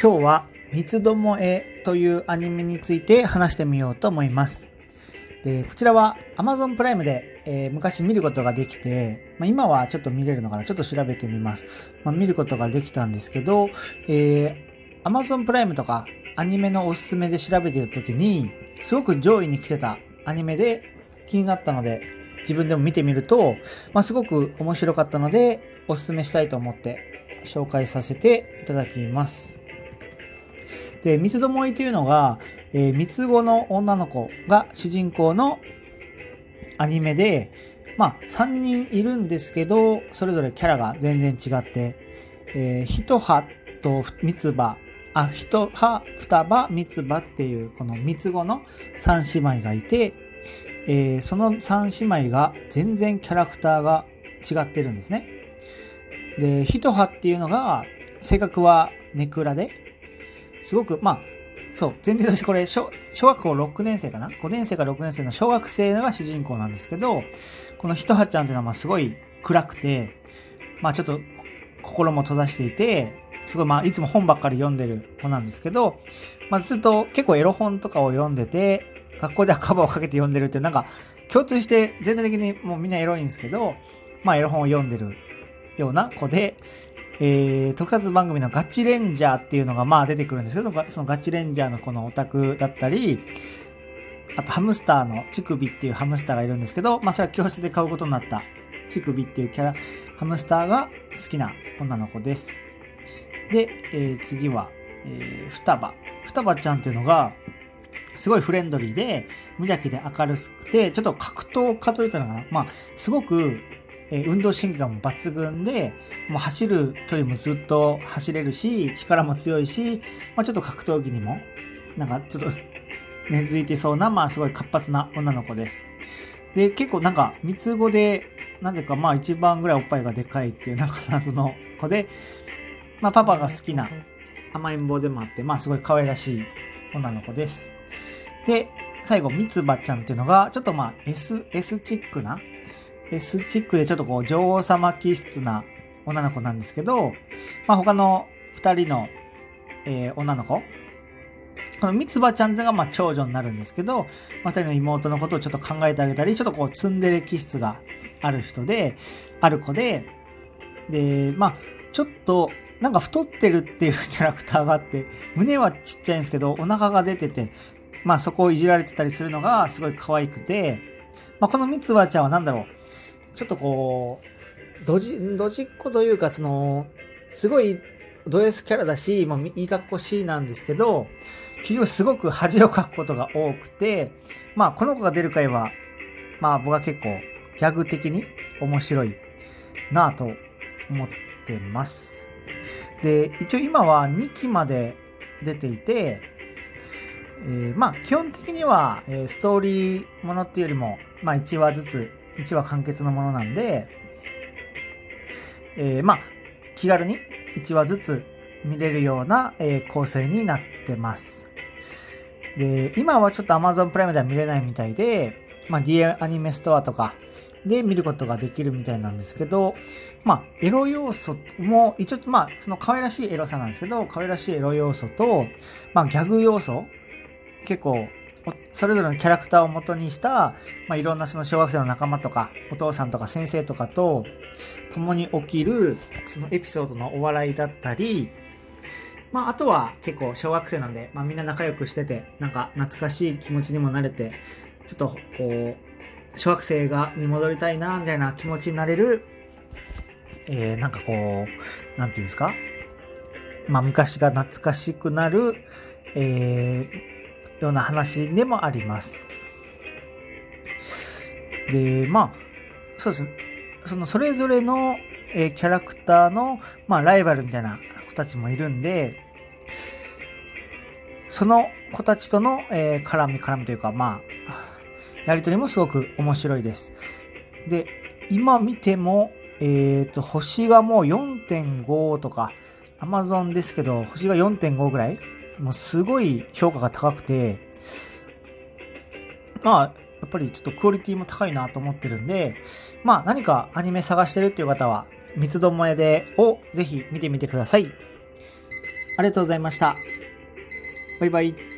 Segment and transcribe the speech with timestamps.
[0.00, 4.68] 今日は三つどもえというアニメについて話してみようと思います。
[5.44, 10.64] でこちらは Amazon プライムで、えー、昔見ることができて、まあ、今はちょっと見れるのかな？
[10.64, 11.66] ちょっと調べてみます。
[12.04, 13.70] まあ、見ることができたんですけど、
[14.08, 18.50] えー、Amazon プライムとかアニメのおすすめで調べてる時に
[18.80, 20.82] すごく上位に来てたアニメで
[21.28, 22.02] 気になったので
[22.42, 23.56] 自分でも見てみると、
[23.92, 27.17] まあ、すごく面白かったのでおすすめしたいと思って
[27.48, 29.56] 紹介させていただきます。
[31.02, 32.38] で、三つどもえというのが、
[32.72, 35.58] えー、三つ子の女の子が主人公の
[36.76, 37.52] アニメで、
[37.96, 41.96] まあ、3人いるんですけど、それぞれキャラが全然違って、
[42.54, 43.44] えー、一葉
[43.82, 44.76] と三つ葉、
[45.14, 48.62] あ、一葉、二葉、三つ葉っていう、この三つ子の
[48.96, 50.14] 3姉妹がいて、
[50.86, 54.06] えー、その3姉妹が全然キャラクターが
[54.48, 55.37] 違ってるんですね。
[56.38, 57.84] で、一葉っていうのが、
[58.20, 59.70] 性格はネクラで、
[60.62, 61.18] すごく、まあ、
[61.74, 67.22] そう、前提としてこれ小、小学校6年生かな ?5 年生か6年生の小学生が主人公なんですけど、
[67.78, 70.20] このひとはちゃんっていうのはまあすごい暗くて、
[70.80, 71.20] まあちょっと
[71.82, 73.12] 心も閉ざしていて、
[73.46, 76.00] すごいまあいつも本ばっかり読んでる子なんですけど、
[76.50, 78.84] まあずっと結構エロ本とかを読んでて、
[79.20, 80.86] 学校ではカバーをかけて読んでるって、なんか
[81.30, 83.74] 共通して全体的にもうみんなエロいんですけど、
[84.24, 85.16] まあエロ本を読んでる
[85.78, 86.56] ような子で、
[87.20, 93.18] えー、特撮番組のガチレンジャーっていうのがまあ出てくるんですけど、そのガチレンジャーのこのオタクだったり、
[94.36, 98.42] あとハムスターのチクビっていうハムスターがいるんですけど、まあそれは教室で買うことになった
[98.88, 99.74] チクビっていうキャラ、
[100.16, 102.50] ハムスターが好きな女の子です。
[103.50, 104.70] で、えー、次は、
[105.04, 105.94] えー、双葉。
[106.24, 107.32] 双葉ちゃんっていうのが、
[108.16, 113.58] すごいフレンドリーで、無邪気で明るくて、ちょっと格闘家というかな、まあ、すごく
[114.10, 115.92] え運動神経も抜群で、
[116.28, 120.02] もう走る距離もずっと走れるし、力も強いし、
[120.34, 121.38] まあ、ちょっと格闘技にも、
[121.96, 122.50] なんかちょっと
[123.30, 125.84] 根付いてそうな、まあすごい活発な女の子です。
[126.54, 128.24] で、結構なんか三つ子で、
[128.62, 132.08] なぜかまあ一番ぐらいおっぱいがでかいっていうなんか謎の子で、
[133.00, 133.88] まあパパが好きな
[134.52, 136.44] 甘えん坊でもあって、まあすごい可愛らしい
[136.94, 137.72] 女の子です。
[138.46, 138.68] で、
[139.04, 142.40] 最後、三つ葉ちゃんっていうのが、ちょっとまあ S、S チックな、
[143.10, 145.64] S チックでちょっとこう女王様気質な
[146.06, 147.12] 女の子なんですけど、
[147.66, 149.08] まあ、他の二人の、
[149.84, 150.62] えー、女の子、
[151.80, 154.06] この三つ葉ちゃんがまあ長女になるんですけど、
[154.42, 157.80] まあ、二人の妹のことをちょっと考えてあげたり、ちょっとこうツンデレ気質が
[158.20, 158.96] ある人で、
[159.40, 160.06] ある子で、
[160.90, 161.54] で、まあ、
[161.92, 167.50] ちょっと、なんか太ってるっていうキャラクターがあって、胸はちっちゃいんですけど、お腹が出てて、
[168.04, 170.97] まあそこをいじられてたりするのがすごい可愛くて、
[171.40, 174.20] まあこの三つ葉ちゃんは何だろう、ちょっとこ
[174.82, 176.86] う、ドジ、ドジっ子というか、その、
[177.28, 177.78] すごい
[178.26, 181.06] ド S キャラだし、まあ、いい格好しいなんですけど、
[181.62, 184.12] 結局すごく恥をかくことが多くて、
[184.54, 185.70] まあ、この子が出る回は、
[186.40, 187.18] まあ、僕は結構、
[187.58, 188.24] ギャグ的に
[188.60, 189.16] 面白い
[189.90, 190.30] なぁと
[190.90, 191.08] 思っ
[191.46, 192.24] てます。
[193.02, 194.94] で、一応今は2期まで
[195.42, 196.20] 出ていて、
[197.44, 203.88] えー、まあ、基本的には、えー、ストーリーものっていうよりも、まあ、1話ずつ1話完結のものなんで、
[205.76, 206.18] えー、まあ、
[206.74, 207.18] 気軽に
[207.56, 208.24] 1話ずつ
[208.64, 211.48] 見れるような、えー、構成になってます。
[212.56, 217.14] で、今はちょっと Amazon プライムでは見れないみたいで、まあ、D アニメストアとか
[217.64, 219.74] で見ることができるみたいなんですけど、
[220.24, 225.46] まあ、エロ要素も、一応、まあ、その可愛らしいエロさなんですけど、可愛らしいエロ要素と、
[225.94, 226.86] まあ、ギャグ要素、
[227.64, 228.08] 結構
[228.72, 230.54] それぞれのキャラクターを元にした、
[230.88, 234.24] まあ、いろんなその小学生の仲間とか、お父さんとか先生とかと
[234.94, 238.30] 共に起きる、そのエピソードのお笑いだったり、
[239.32, 244.32] まあ、あとは結構小学生なんで、まあ、みんな仲良くしてて、なんか懐かしい気持ちにもなれて、
[244.86, 245.76] ちょっとこう、
[246.38, 249.24] 小学生がに戻りたいな、みたいな気持ちになれる、
[250.46, 252.54] えー、なんかこう、なんていうんですか？
[253.68, 255.56] まあ、昔が懐かしくなる、
[256.14, 257.17] えー、
[257.60, 259.26] ような話でもあります。
[261.70, 262.48] で、まあ、
[262.98, 263.30] そうですね。
[263.84, 264.96] そのそれぞれの、
[265.34, 267.78] えー、キャラクターの、まあ、ライバルみたいな
[268.08, 269.16] 子たちもいるんで、
[271.28, 276.92] その子たちとの、えー、絡み絡みというか、まあ、やりとりもすごく面白いです。
[277.68, 277.86] で、
[278.30, 282.52] 今見ても、えっ、ー、と、星がもう4.5とか、
[283.00, 285.18] Amazon ですけど、星が4.5ぐらい
[285.60, 287.58] もうすごい評価が高くて、
[289.62, 289.82] まあ、
[290.20, 292.56] やっぱりちょっとクオリティも高いなと思ってるんで、
[293.04, 295.06] まあ何かアニメ探してるっていう方は、
[295.36, 297.90] 三つどもえでをぜひ見てみてください。
[299.16, 299.94] ありがとうございました。
[301.20, 301.77] バイバイ。